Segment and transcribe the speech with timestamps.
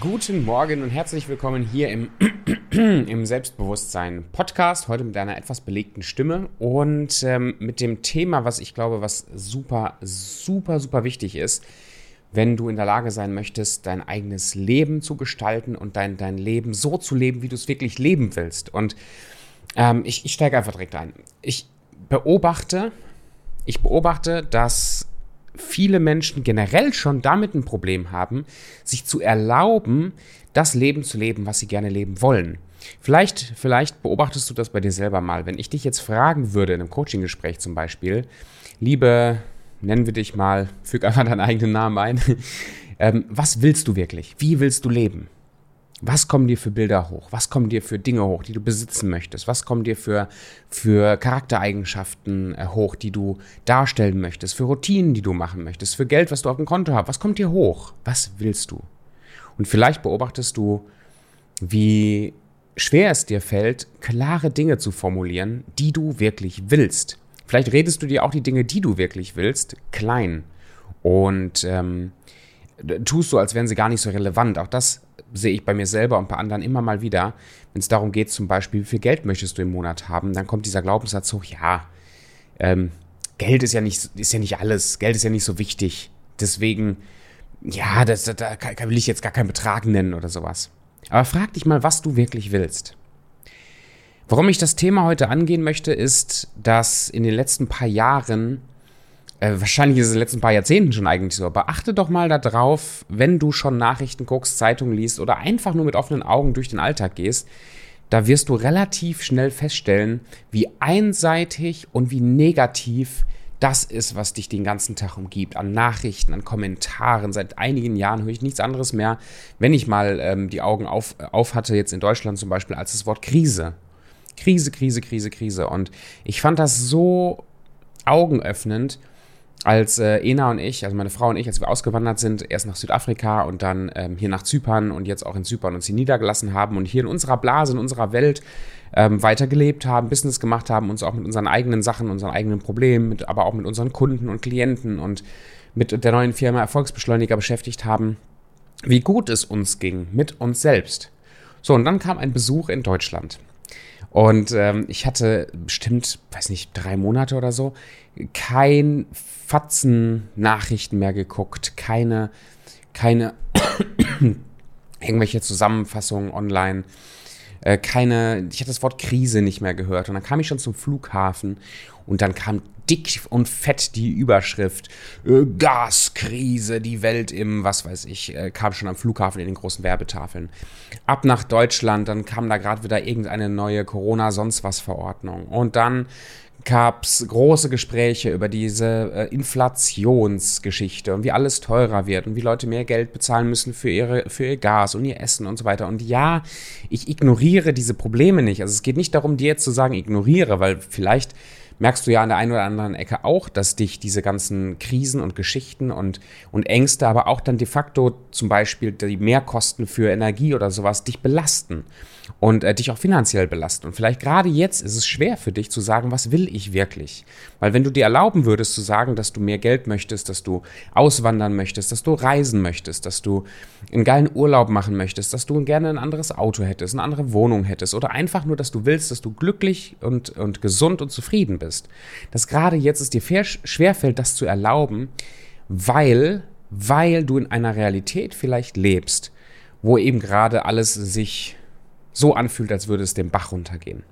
[0.00, 2.08] Guten Morgen und herzlich willkommen hier im,
[2.70, 4.88] im Selbstbewusstsein Podcast.
[4.88, 9.26] Heute mit einer etwas belegten Stimme und ähm, mit dem Thema, was ich glaube, was
[9.34, 11.64] super, super, super wichtig ist,
[12.32, 16.38] wenn du in der Lage sein möchtest, dein eigenes Leben zu gestalten und dein, dein
[16.38, 18.72] Leben so zu leben, wie du es wirklich leben willst.
[18.72, 18.96] Und
[19.76, 21.12] ähm, ich, ich steige einfach direkt ein.
[21.42, 21.68] Ich
[22.08, 22.90] beobachte,
[23.66, 25.08] ich beobachte, dass
[25.56, 28.44] viele Menschen generell schon damit ein Problem haben,
[28.82, 30.12] sich zu erlauben,
[30.52, 32.58] das Leben zu leben, was sie gerne leben wollen.
[33.00, 35.46] Vielleicht, vielleicht beobachtest du das bei dir selber mal.
[35.46, 38.26] Wenn ich dich jetzt fragen würde, in einem Coaching-Gespräch zum Beispiel,
[38.80, 39.38] liebe,
[39.80, 42.20] nennen wir dich mal, füg einfach deinen eigenen Namen ein,
[42.98, 44.36] ähm, was willst du wirklich?
[44.38, 45.28] Wie willst du leben?
[46.06, 47.28] Was kommen dir für Bilder hoch?
[47.30, 49.48] Was kommen dir für Dinge hoch, die du besitzen möchtest?
[49.48, 50.28] Was kommen dir für,
[50.68, 54.54] für Charaktereigenschaften äh, hoch, die du darstellen möchtest?
[54.54, 55.96] Für Routinen, die du machen möchtest?
[55.96, 57.08] Für Geld, was du auf dem Konto hast?
[57.08, 57.94] Was kommt dir hoch?
[58.04, 58.82] Was willst du?
[59.56, 60.84] Und vielleicht beobachtest du,
[61.62, 62.34] wie
[62.76, 67.18] schwer es dir fällt, klare Dinge zu formulieren, die du wirklich willst.
[67.46, 70.44] Vielleicht redest du dir auch die Dinge, die du wirklich willst, klein.
[71.02, 72.12] Und ähm,
[73.04, 74.58] tust so, als wären sie gar nicht so relevant.
[74.58, 77.34] Auch das sehe ich bei mir selber und bei anderen immer mal wieder,
[77.72, 80.46] wenn es darum geht, zum Beispiel, wie viel Geld möchtest du im Monat haben, dann
[80.46, 81.86] kommt dieser Glaubenssatz hoch, ja,
[82.58, 82.90] ähm,
[83.38, 86.10] Geld ist ja, nicht, ist ja nicht alles, Geld ist ja nicht so wichtig.
[86.38, 86.98] Deswegen,
[87.62, 90.70] ja, das, da will ich jetzt gar keinen Betrag nennen oder sowas.
[91.10, 92.96] Aber frag dich mal, was du wirklich willst.
[94.28, 98.62] Warum ich das Thema heute angehen möchte, ist, dass in den letzten paar Jahren
[99.40, 102.08] äh, wahrscheinlich ist es in den letzten paar Jahrzehnten schon eigentlich so, aber achte doch
[102.08, 106.54] mal darauf, wenn du schon Nachrichten guckst, Zeitungen liest oder einfach nur mit offenen Augen
[106.54, 107.48] durch den Alltag gehst,
[108.10, 113.24] da wirst du relativ schnell feststellen, wie einseitig und wie negativ
[113.60, 115.56] das ist, was dich den ganzen Tag umgibt.
[115.56, 117.32] An Nachrichten, an Kommentaren.
[117.32, 119.18] Seit einigen Jahren höre ich nichts anderes mehr,
[119.58, 122.92] wenn ich mal ähm, die Augen auf, auf hatte, jetzt in Deutschland zum Beispiel, als
[122.92, 123.74] das Wort Krise.
[124.36, 125.68] Krise, Krise, Krise, Krise.
[125.68, 125.90] Und
[126.24, 127.44] ich fand das so
[128.04, 128.98] augenöffnend,
[129.64, 132.66] als äh, Ena und ich, also meine Frau und ich, als wir ausgewandert sind, erst
[132.66, 135.94] nach Südafrika und dann ähm, hier nach Zypern und jetzt auch in Zypern uns hier
[135.94, 138.42] niedergelassen haben und hier in unserer Blase, in unserer Welt
[138.94, 143.08] ähm, weitergelebt haben, Business gemacht haben, uns auch mit unseren eigenen Sachen, unseren eigenen Problemen,
[143.08, 145.24] mit, aber auch mit unseren Kunden und Klienten und
[145.74, 148.18] mit der neuen Firma Erfolgsbeschleuniger beschäftigt haben,
[148.84, 151.10] wie gut es uns ging mit uns selbst.
[151.62, 153.38] So, und dann kam ein Besuch in Deutschland.
[154.14, 157.74] Und ähm, ich hatte bestimmt, weiß nicht, drei Monate oder so,
[158.32, 162.30] kein Fatzen Nachrichten mehr geguckt, keine,
[162.92, 163.34] keine
[165.00, 166.84] irgendwelche Zusammenfassungen online,
[167.62, 170.08] äh, keine, ich hatte das Wort Krise nicht mehr gehört.
[170.08, 171.56] Und dann kam ich schon zum Flughafen
[172.06, 174.88] und dann kam dick und fett die Überschrift
[175.24, 179.54] äh, Gaskrise, die Welt im, was weiß ich, äh, kam schon am Flughafen in den
[179.54, 180.48] großen Werbetafeln.
[181.06, 185.46] Ab nach Deutschland, dann kam da gerade wieder irgendeine neue Corona-sonst was Verordnung.
[185.46, 186.06] Und dann
[186.64, 192.40] gab es große Gespräche über diese äh, Inflationsgeschichte und wie alles teurer wird und wie
[192.40, 195.64] Leute mehr Geld bezahlen müssen für, ihre, für ihr Gas und ihr Essen und so
[195.64, 195.86] weiter.
[195.86, 196.42] Und ja,
[196.88, 198.62] ich ignoriere diese Probleme nicht.
[198.62, 201.34] Also es geht nicht darum, dir jetzt zu sagen, ignoriere, weil vielleicht
[201.78, 205.20] merkst du ja an der einen oder anderen Ecke auch, dass dich diese ganzen Krisen
[205.20, 206.20] und Geschichten und,
[206.52, 211.04] und Ängste, aber auch dann de facto zum Beispiel die Mehrkosten für Energie oder sowas
[211.04, 211.84] dich belasten
[212.40, 213.86] und äh, dich auch finanziell belasten.
[213.86, 217.24] Und vielleicht gerade jetzt ist es schwer für dich zu sagen, was will ich wirklich?
[217.60, 220.62] Weil wenn du dir erlauben würdest zu sagen, dass du mehr Geld möchtest, dass du
[220.94, 223.44] auswandern möchtest, dass du reisen möchtest, dass du
[223.92, 227.64] einen geilen Urlaub machen möchtest, dass du gerne ein anderes Auto hättest, eine andere Wohnung
[227.64, 231.58] hättest oder einfach nur, dass du willst, dass du glücklich und, und gesund und zufrieden
[231.58, 231.88] bist,
[232.30, 235.08] dass gerade jetzt es dir schwerfällt, das zu erlauben,
[235.68, 239.32] weil, weil du in einer Realität vielleicht lebst,
[239.82, 241.56] wo eben gerade alles sich
[242.14, 244.04] so anfühlt, als würde es den Bach runtergehen.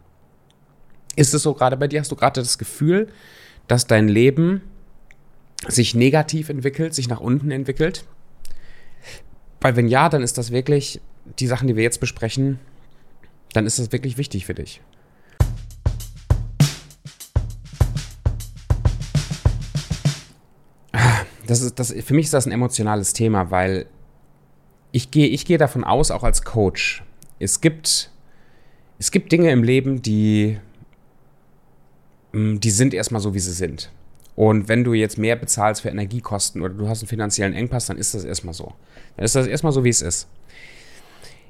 [1.17, 2.01] Ist es so gerade bei dir?
[2.01, 3.09] Hast du gerade das Gefühl,
[3.69, 4.61] dass dein Leben
[5.69, 8.05] sich negativ entwickelt, sich nach unten entwickelt?
[9.61, 11.01] Weil wenn ja, dann ist das wirklich,
[11.39, 12.59] die Sachen, die wir jetzt besprechen,
[13.53, 14.81] dann ist das wirklich wichtig für dich.
[21.47, 23.87] Das ist, das, für mich ist das ein emotionales Thema, weil
[24.91, 27.05] ich gehe, ich gehe davon aus, auch als Coach,
[27.43, 28.11] es gibt,
[28.99, 30.59] es gibt Dinge im Leben, die,
[32.33, 33.91] mm, die sind erstmal so, wie sie sind.
[34.35, 37.99] Und wenn du jetzt mehr bezahlst für Energiekosten oder du hast einen finanziellen Engpass, dann
[37.99, 38.73] ist das erstmal so.
[39.17, 40.29] Dann ist das erstmal so, wie es ist.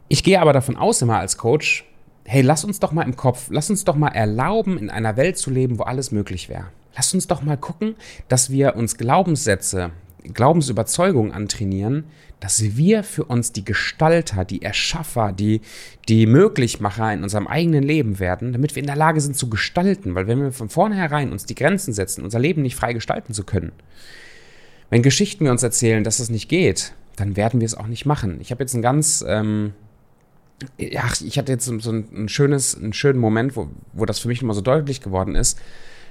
[0.09, 1.85] Ich gehe aber davon aus, immer als Coach,
[2.25, 5.37] hey, lass uns doch mal im Kopf, lass uns doch mal erlauben, in einer Welt
[5.37, 6.67] zu leben, wo alles möglich wäre.
[6.97, 7.97] Lass uns doch mal gucken,
[8.29, 9.91] dass wir uns Glaubenssätze
[10.25, 12.05] Glaubensüberzeugung antrainieren,
[12.41, 15.61] dass wir für uns die Gestalter, die Erschaffer, die,
[16.09, 20.15] die Möglichmacher in unserem eigenen Leben werden, damit wir in der Lage sind zu gestalten.
[20.15, 23.45] Weil wenn wir von vornherein uns die Grenzen setzen, unser Leben nicht frei gestalten zu
[23.45, 23.73] können,
[24.91, 28.07] wenn Geschichten wir uns erzählen, dass das nicht geht, dann werden wir es auch nicht
[28.07, 28.39] machen.
[28.41, 29.73] Ich habe jetzt ein ganz, ähm,
[30.79, 34.29] ja, ich hatte jetzt so ein, ein, schönes, einen schönen Moment, wo, wo das für
[34.29, 35.59] mich immer so deutlich geworden ist,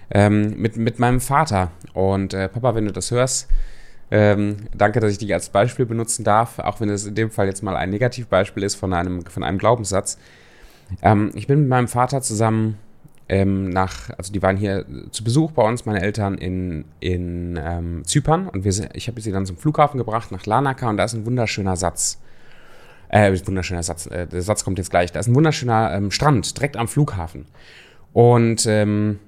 [0.09, 1.71] ähm, mit, mit meinem Vater.
[1.93, 3.49] Und äh, Papa, wenn du das hörst,
[4.11, 7.47] ähm, danke, dass ich dich als Beispiel benutzen darf, auch wenn es in dem Fall
[7.47, 10.17] jetzt mal ein Negativbeispiel ist von einem, von einem Glaubenssatz.
[11.01, 12.77] Ähm, ich bin mit meinem Vater zusammen
[13.29, 18.03] ähm, nach, also die waren hier zu Besuch bei uns, meine Eltern in, in ähm,
[18.05, 21.13] Zypern und wir, ich habe sie dann zum Flughafen gebracht, nach Larnaca und da ist
[21.13, 22.19] ein wunderschöner Satz.
[23.07, 25.13] Äh, wunderschöner Satz, äh, der Satz kommt jetzt gleich.
[25.13, 27.45] Da ist ein wunderschöner ähm, Strand direkt am Flughafen.
[28.13, 29.19] Und ähm,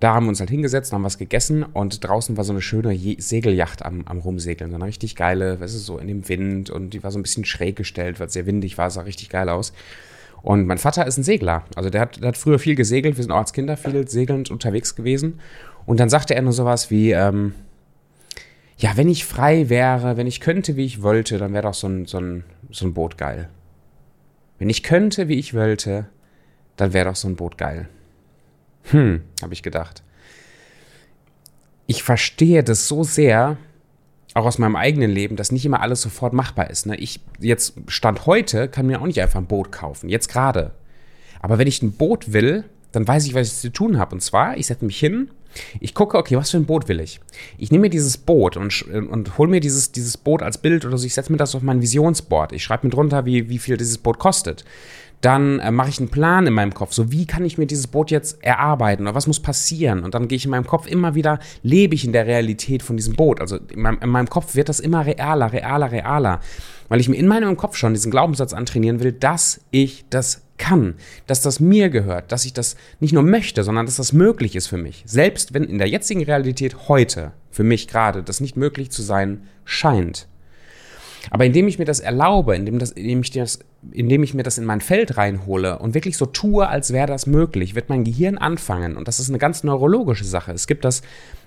[0.00, 2.92] da haben wir uns halt hingesetzt, haben was gegessen und draußen war so eine schöne
[2.92, 4.70] Je Segelyacht am, am Rumsegeln.
[4.70, 7.22] So eine richtig geile, was ist so in dem Wind und die war so ein
[7.22, 9.74] bisschen schräg gestellt, weil es sehr windig war, sah richtig geil aus.
[10.42, 11.64] Und mein Vater ist ein Segler.
[11.74, 13.18] Also der hat, der hat früher viel gesegelt.
[13.18, 15.38] Wir sind auch als Kinder viel segelnd unterwegs gewesen.
[15.84, 17.52] Und dann sagte er nur sowas wie, ähm,
[18.78, 21.88] ja, wenn ich frei wäre, wenn ich könnte, wie ich wollte, dann wäre doch so
[21.88, 23.50] ein, so, ein, so ein Boot geil.
[24.58, 26.06] Wenn ich könnte, wie ich wollte,
[26.76, 27.90] dann wäre doch so ein Boot geil.
[28.84, 30.02] Hm, habe ich gedacht.
[31.86, 33.56] Ich verstehe das so sehr,
[34.34, 36.86] auch aus meinem eigenen Leben, dass nicht immer alles sofort machbar ist.
[36.86, 36.96] Ne?
[36.96, 40.72] Ich jetzt Stand heute kann mir auch nicht einfach ein Boot kaufen, jetzt gerade.
[41.40, 44.14] Aber wenn ich ein Boot will, dann weiß ich, was ich zu tun habe.
[44.14, 45.30] Und zwar, ich setze mich hin,
[45.80, 47.20] ich gucke, okay, was für ein Boot will ich?
[47.58, 50.96] Ich nehme mir dieses Boot und, und hole mir dieses, dieses Boot als Bild oder
[50.96, 51.06] so.
[51.06, 52.52] Ich setze mir das auf mein Visionsboard.
[52.52, 54.64] Ich schreibe mir drunter, wie, wie viel dieses Boot kostet
[55.20, 56.92] dann äh, mache ich einen Plan in meinem Kopf.
[56.92, 60.02] So, wie kann ich mir dieses Boot jetzt erarbeiten oder was muss passieren?
[60.02, 62.96] Und dann gehe ich in meinem Kopf immer wieder, lebe ich in der Realität von
[62.96, 63.40] diesem Boot.
[63.40, 66.40] Also in meinem, in meinem Kopf wird das immer realer, realer, realer.
[66.88, 70.94] Weil ich mir in meinem Kopf schon diesen Glaubenssatz antrainieren will, dass ich das kann,
[71.26, 74.68] dass das mir gehört, dass ich das nicht nur möchte, sondern dass das möglich ist
[74.68, 75.02] für mich.
[75.06, 79.48] Selbst wenn in der jetzigen Realität heute, für mich gerade, das nicht möglich zu sein
[79.64, 80.28] scheint.
[81.30, 83.58] Aber indem ich mir das erlaube, indem, das, indem, ich das,
[83.90, 87.26] indem ich mir das in mein Feld reinhole und wirklich so tue, als wäre das
[87.26, 90.52] möglich, wird mein Gehirn anfangen, und das ist eine ganz neurologische Sache.
[90.52, 91.02] Es gibt das,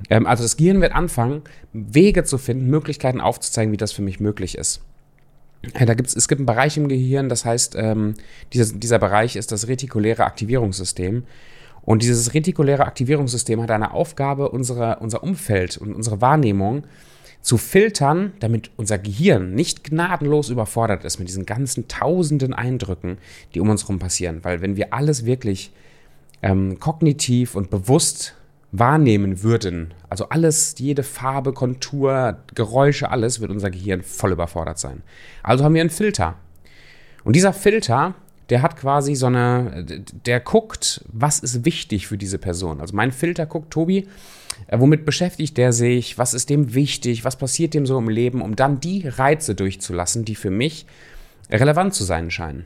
[0.09, 4.19] ähm, also das Gehirn wird anfangen, Wege zu finden, Möglichkeiten aufzuzeigen, wie das für mich
[4.19, 4.81] möglich ist.
[5.73, 8.15] Da gibt's, es gibt einen Bereich im Gehirn, das heißt, ähm,
[8.51, 11.23] dieser, dieser Bereich ist das retikuläre Aktivierungssystem.
[11.83, 16.83] Und dieses retikuläre Aktivierungssystem hat eine Aufgabe, unsere, unser Umfeld und unsere Wahrnehmung
[17.41, 23.17] zu filtern, damit unser Gehirn nicht gnadenlos überfordert ist mit diesen ganzen tausenden Eindrücken,
[23.53, 24.39] die um uns herum passieren.
[24.43, 25.71] Weil wenn wir alles wirklich
[26.41, 28.35] ähm, kognitiv und bewusst
[28.73, 35.03] wahrnehmen würden, also alles, jede Farbe, Kontur, Geräusche, alles, wird unser Gehirn voll überfordert sein.
[35.43, 36.35] Also haben wir einen Filter.
[37.23, 38.15] Und dieser Filter,
[38.49, 39.85] der hat quasi so eine,
[40.25, 42.81] der guckt, was ist wichtig für diese Person.
[42.81, 44.07] Also mein Filter guckt, Tobi,
[44.67, 46.17] äh, womit beschäftigt der sich?
[46.17, 47.23] Was ist dem wichtig?
[47.23, 50.87] Was passiert dem so im Leben, um dann die Reize durchzulassen, die für mich
[51.51, 52.65] relevant zu sein scheinen?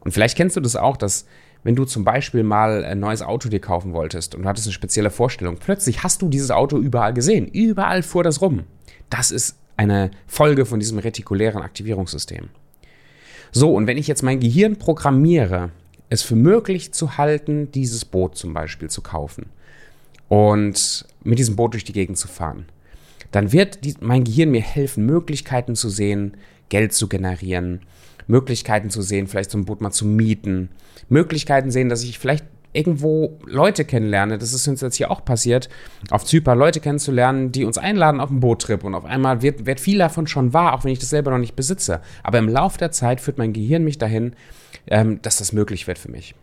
[0.00, 1.26] Und vielleicht kennst du das auch, dass
[1.62, 4.72] wenn du zum Beispiel mal ein neues Auto dir kaufen wolltest und du hattest eine
[4.72, 7.46] spezielle Vorstellung, plötzlich hast du dieses Auto überall gesehen.
[7.46, 8.64] Überall fuhr das rum.
[9.10, 12.48] Das ist eine Folge von diesem retikulären Aktivierungssystem.
[13.52, 15.70] So, und wenn ich jetzt mein Gehirn programmiere,
[16.08, 19.46] es für möglich zu halten, dieses Boot zum Beispiel zu kaufen,
[20.30, 22.66] und mit diesem Boot durch die Gegend zu fahren.
[23.32, 26.36] Dann wird die, mein Gehirn mir helfen, Möglichkeiten zu sehen,
[26.68, 27.80] Geld zu generieren,
[28.30, 30.70] Möglichkeiten zu sehen, vielleicht so ein Boot mal zu mieten,
[31.08, 34.38] Möglichkeiten sehen, dass ich vielleicht irgendwo Leute kennenlerne.
[34.38, 35.68] Das ist uns jetzt hier auch passiert,
[36.10, 38.84] auf Zypern Leute kennenzulernen, die uns einladen auf einen Boottrip.
[38.84, 41.38] Und auf einmal wird, wird viel davon schon wahr, auch wenn ich das selber noch
[41.38, 42.00] nicht besitze.
[42.22, 44.34] Aber im Laufe der Zeit führt mein Gehirn mich dahin,
[44.86, 46.34] ähm, dass das möglich wird für mich.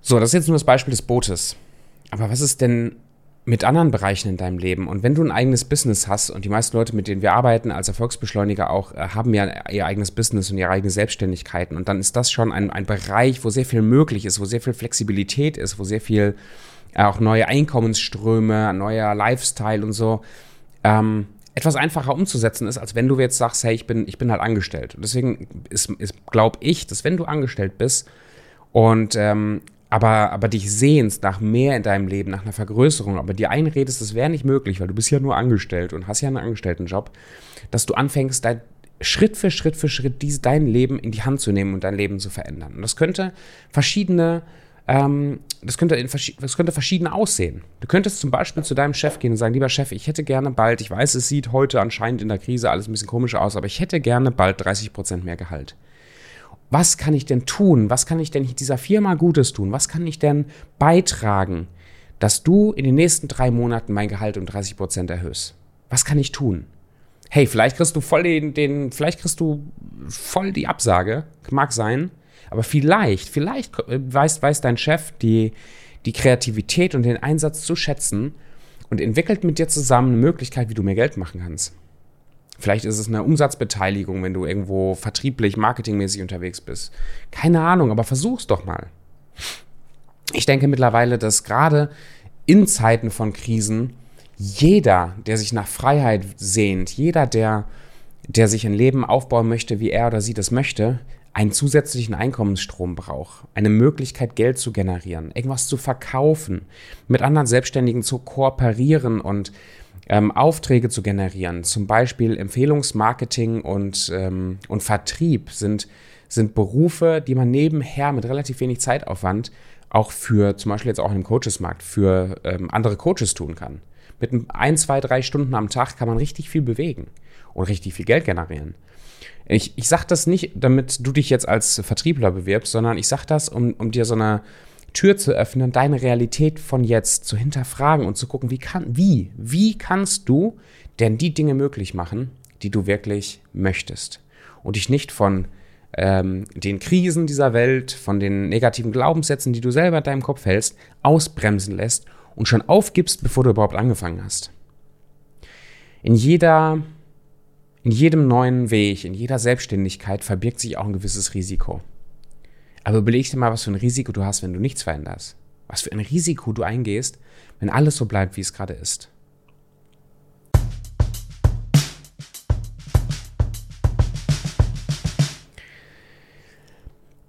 [0.00, 1.56] So, das ist jetzt nur das Beispiel des Bootes.
[2.10, 2.96] Aber was ist denn
[3.48, 4.88] mit anderen Bereichen in deinem Leben?
[4.88, 7.70] Und wenn du ein eigenes Business hast, und die meisten Leute, mit denen wir arbeiten
[7.70, 11.74] als Erfolgsbeschleuniger auch, äh, haben ja ihr eigenes Business und ihre eigene Selbstständigkeiten.
[11.74, 14.60] Und dann ist das schon ein, ein Bereich, wo sehr viel möglich ist, wo sehr
[14.60, 16.34] viel Flexibilität ist, wo sehr viel
[16.92, 20.20] äh, auch neue Einkommensströme, neuer Lifestyle und so.
[20.84, 24.30] Ähm, etwas einfacher umzusetzen ist, als wenn du jetzt sagst, hey, ich bin, ich bin
[24.30, 24.94] halt angestellt.
[24.94, 28.08] Und deswegen ist, ist glaube ich, dass wenn du angestellt bist
[28.72, 33.34] und ähm, aber, aber dich sehnst nach mehr in deinem Leben, nach einer Vergrößerung, aber
[33.34, 36.28] dir einredest, das wäre nicht möglich, weil du bist ja nur angestellt und hast ja
[36.28, 37.10] einen Angestelltenjob,
[37.70, 38.60] dass du anfängst, dein,
[39.00, 41.94] Schritt für Schritt für Schritt dies, dein Leben in die Hand zu nehmen und dein
[41.94, 42.74] Leben zu verändern.
[42.74, 43.32] Und das könnte
[43.70, 44.42] verschiedene
[44.88, 46.08] ähm, das, könnte in,
[46.40, 47.62] das könnte verschieden aussehen.
[47.80, 50.50] Du könntest zum Beispiel zu deinem Chef gehen und sagen, lieber Chef, ich hätte gerne
[50.50, 53.54] bald, ich weiß, es sieht heute anscheinend in der Krise alles ein bisschen komisch aus,
[53.54, 55.76] aber ich hätte gerne bald 30 Prozent mehr Gehalt.
[56.70, 57.90] Was kann ich denn tun?
[57.90, 59.72] Was kann ich denn dieser Firma Gutes tun?
[59.72, 60.46] Was kann ich denn
[60.78, 61.66] beitragen,
[62.18, 65.54] dass du in den nächsten drei Monaten mein Gehalt um 30 Prozent erhöhst?
[65.88, 66.66] Was kann ich tun?
[67.30, 69.62] Hey, vielleicht kriegst du voll den, den, vielleicht kriegst du
[70.08, 72.10] voll die Absage, mag sein,
[72.50, 75.52] aber vielleicht, vielleicht weiß, weiß dein Chef die,
[76.06, 78.34] die Kreativität und den Einsatz zu schätzen
[78.90, 81.74] und entwickelt mit dir zusammen eine Möglichkeit, wie du mehr Geld machen kannst.
[82.58, 86.92] Vielleicht ist es eine Umsatzbeteiligung, wenn du irgendwo vertrieblich, marketingmäßig unterwegs bist.
[87.30, 88.88] Keine Ahnung, aber versuch's doch mal.
[90.32, 91.90] Ich denke mittlerweile, dass gerade
[92.46, 93.94] in Zeiten von Krisen
[94.36, 97.64] jeder, der sich nach Freiheit sehnt, jeder, der,
[98.26, 101.00] der sich ein Leben aufbauen möchte, wie er oder sie das möchte,
[101.32, 106.62] einen zusätzlichen Einkommensstrom braucht, eine Möglichkeit, Geld zu generieren, irgendwas zu verkaufen,
[107.06, 109.52] mit anderen Selbstständigen zu kooperieren und
[110.08, 111.64] ähm, Aufträge zu generieren.
[111.64, 115.88] Zum Beispiel Empfehlungsmarketing und, ähm, und Vertrieb sind,
[116.28, 119.52] sind Berufe, die man nebenher mit relativ wenig Zeitaufwand
[119.90, 123.80] auch für, zum Beispiel jetzt auch im Coachesmarkt, für ähm, andere Coaches tun kann.
[124.20, 127.06] Mit ein, zwei, drei Stunden am Tag kann man richtig viel bewegen
[127.54, 128.74] und richtig viel Geld generieren.
[129.46, 133.22] Ich, ich sage das nicht, damit du dich jetzt als Vertriebler bewirbst, sondern ich sage
[133.26, 134.42] das, um, um dir so eine
[134.92, 139.30] Tür zu öffnen, deine Realität von jetzt zu hinterfragen und zu gucken, wie kann, wie,
[139.36, 140.56] wie kannst du
[140.98, 142.30] denn die Dinge möglich machen,
[142.62, 144.20] die du wirklich möchtest
[144.62, 145.46] und dich nicht von
[145.96, 150.44] ähm, den Krisen dieser Welt, von den negativen Glaubenssätzen, die du selber in deinem Kopf
[150.44, 154.50] hältst, ausbremsen lässt und schon aufgibst, bevor du überhaupt angefangen hast.
[156.02, 156.82] In jeder
[157.88, 161.80] in jedem neuen Weg, in jeder Selbstständigkeit verbirgt sich auch ein gewisses Risiko.
[162.84, 165.36] Aber überleg dir mal, was für ein Risiko du hast, wenn du nichts veränderst.
[165.66, 167.18] Was für ein Risiko du eingehst,
[167.60, 169.10] wenn alles so bleibt, wie es gerade ist.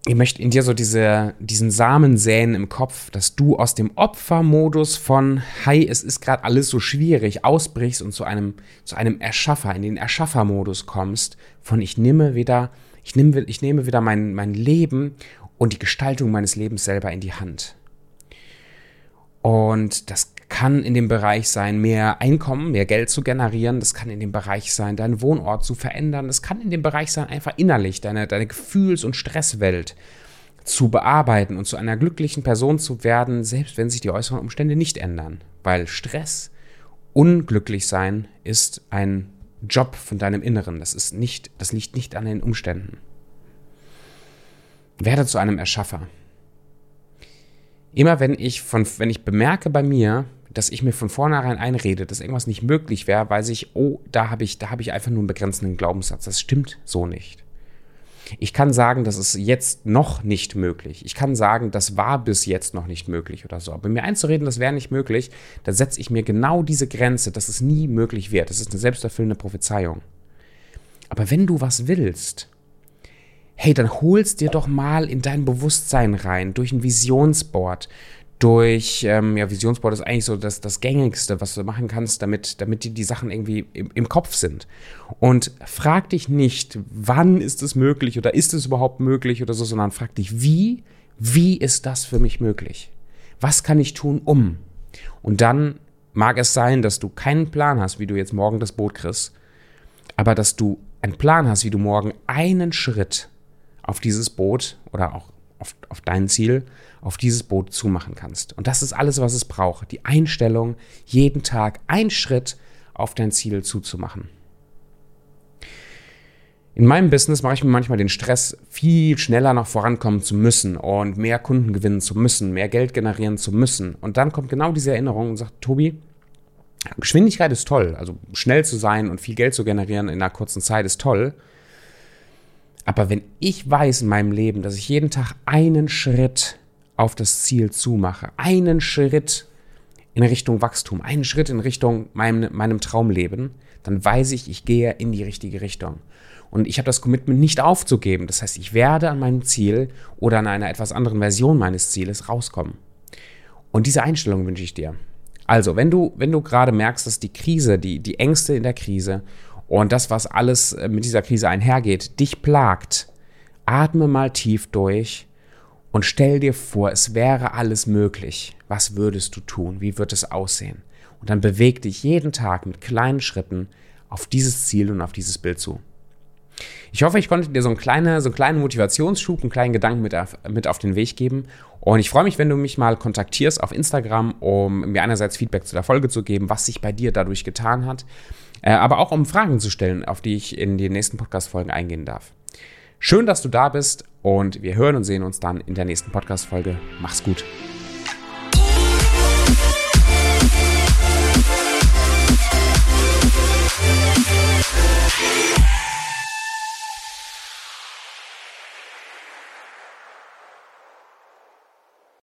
[0.10, 3.91] ich möchte in dir so diese, diesen Samen säen im Kopf, dass du aus dem
[3.94, 9.22] Opfermodus von, hi, es ist gerade alles so schwierig, ausbrichst und zu einem, zu einem
[9.22, 12.72] Erschaffer, in den Erschaffermodus kommst, von ich nehme wieder,
[13.03, 15.15] ich nehme, ich nehme wieder mein, mein Leben
[15.58, 17.75] und die Gestaltung meines Lebens selber in die Hand.
[19.41, 23.79] Und das kann in dem Bereich sein, mehr Einkommen, mehr Geld zu generieren.
[23.79, 26.27] Das kann in dem Bereich sein, deinen Wohnort zu verändern.
[26.27, 29.96] Das kann in dem Bereich sein, einfach innerlich deine, deine Gefühls- und Stresswelt
[30.65, 34.75] zu bearbeiten und zu einer glücklichen Person zu werden, selbst wenn sich die äußeren Umstände
[34.75, 35.41] nicht ändern.
[35.63, 36.51] Weil Stress,
[37.13, 39.29] unglücklich sein, ist ein
[39.68, 40.80] Job von deinem Inneren.
[40.80, 42.98] Das ist nicht, das liegt nicht an den Umständen.
[44.98, 46.08] Werde zu einem Erschaffer.
[47.94, 52.06] Immer wenn ich von, wenn ich bemerke bei mir, dass ich mir von vornherein einrede,
[52.06, 55.12] dass irgendwas nicht möglich wäre, weiß ich, oh, da habe ich, da habe ich einfach
[55.12, 56.25] nur einen begrenzenden Glaubenssatz.
[56.25, 57.44] Das stimmt so nicht.
[58.38, 61.05] Ich kann sagen, das ist jetzt noch nicht möglich.
[61.05, 63.74] Ich kann sagen, das war bis jetzt noch nicht möglich oder so.
[63.74, 65.31] Aber mir einzureden, das wäre nicht möglich,
[65.63, 68.50] da setze ich mir genau diese Grenze, dass es nie möglich wird.
[68.50, 70.01] Das ist eine selbsterfüllende Prophezeiung.
[71.09, 72.50] Aber wenn du was willst,
[73.55, 77.89] hey, dann holst dir doch mal in dein Bewusstsein rein durch ein Visionsboard,
[78.39, 82.62] durch, ähm, ja, Visionsboard ist eigentlich so das, das Gängigste, was du machen kannst, damit,
[82.62, 84.65] damit die, die Sachen irgendwie im, im Kopf sind.
[85.19, 89.65] Und frag dich nicht, wann ist es möglich oder ist es überhaupt möglich oder so,
[89.65, 90.84] sondern frag dich, wie,
[91.17, 92.89] wie ist das für mich möglich?
[93.41, 94.58] Was kann ich tun, um?
[95.22, 95.79] Und dann
[96.13, 99.34] mag es sein, dass du keinen Plan hast, wie du jetzt morgen das Boot kriegst,
[100.15, 103.29] aber dass du einen Plan hast, wie du morgen einen Schritt
[103.84, 106.63] auf dieses Boot oder auch auf, auf dein Ziel,
[107.01, 108.58] auf dieses Boot zumachen kannst.
[108.58, 109.92] Und das ist alles, was es braucht.
[109.92, 110.75] Die Einstellung,
[111.06, 112.58] jeden Tag einen Schritt
[112.94, 114.30] auf dein Ziel zuzumachen.
[116.75, 120.78] In meinem Business mache ich mir manchmal den Stress, viel schneller noch vorankommen zu müssen
[120.78, 123.96] und mehr Kunden gewinnen zu müssen, mehr Geld generieren zu müssen.
[123.96, 126.00] Und dann kommt genau diese Erinnerung und sagt, Tobi,
[126.98, 127.96] Geschwindigkeit ist toll.
[127.98, 131.34] Also schnell zu sein und viel Geld zu generieren in einer kurzen Zeit ist toll.
[132.86, 136.57] Aber wenn ich weiß in meinem Leben, dass ich jeden Tag einen Schritt
[136.98, 139.48] auf das Ziel zumache, einen Schritt
[140.13, 143.51] in Richtung Wachstum, einen Schritt in Richtung meinem, meinem Traumleben,
[143.83, 146.00] dann weiß ich, ich gehe in die richtige Richtung.
[146.51, 148.27] Und ich habe das Commitment nicht aufzugeben.
[148.27, 152.27] Das heißt, ich werde an meinem Ziel oder an einer etwas anderen Version meines Zieles
[152.27, 152.74] rauskommen.
[153.71, 154.95] Und diese Einstellung wünsche ich dir.
[155.45, 158.74] Also, wenn du, wenn du gerade merkst, dass die Krise, die, die Ängste in der
[158.74, 159.24] Krise
[159.69, 163.07] und das, was alles äh, mit dieser Krise einhergeht, dich plagt,
[163.65, 165.27] atme mal tief durch
[165.91, 168.55] Und stell dir vor, es wäre alles möglich.
[168.67, 169.79] Was würdest du tun?
[169.79, 170.81] Wie wird es aussehen?
[171.21, 173.67] Und dann beweg dich jeden Tag mit kleinen Schritten
[174.09, 175.79] auf dieses Ziel und auf dieses Bild zu.
[176.91, 180.01] Ich hoffe, ich konnte dir so, ein kleine, so einen kleinen Motivationsschub, einen kleinen Gedanken
[180.01, 181.45] mit auf, mit auf den Weg geben.
[181.79, 185.65] Und ich freue mich, wenn du mich mal kontaktierst auf Instagram, um mir einerseits Feedback
[185.65, 188.05] zu der Folge zu geben, was sich bei dir dadurch getan hat,
[188.62, 192.06] äh, aber auch um Fragen zu stellen, auf die ich in den nächsten Podcast-Folgen eingehen
[192.06, 192.34] darf.
[193.00, 196.12] Schön, dass du da bist und wir hören und sehen uns dann in der nächsten
[196.12, 196.78] Podcast-Folge.
[197.01, 197.46] Mach's gut.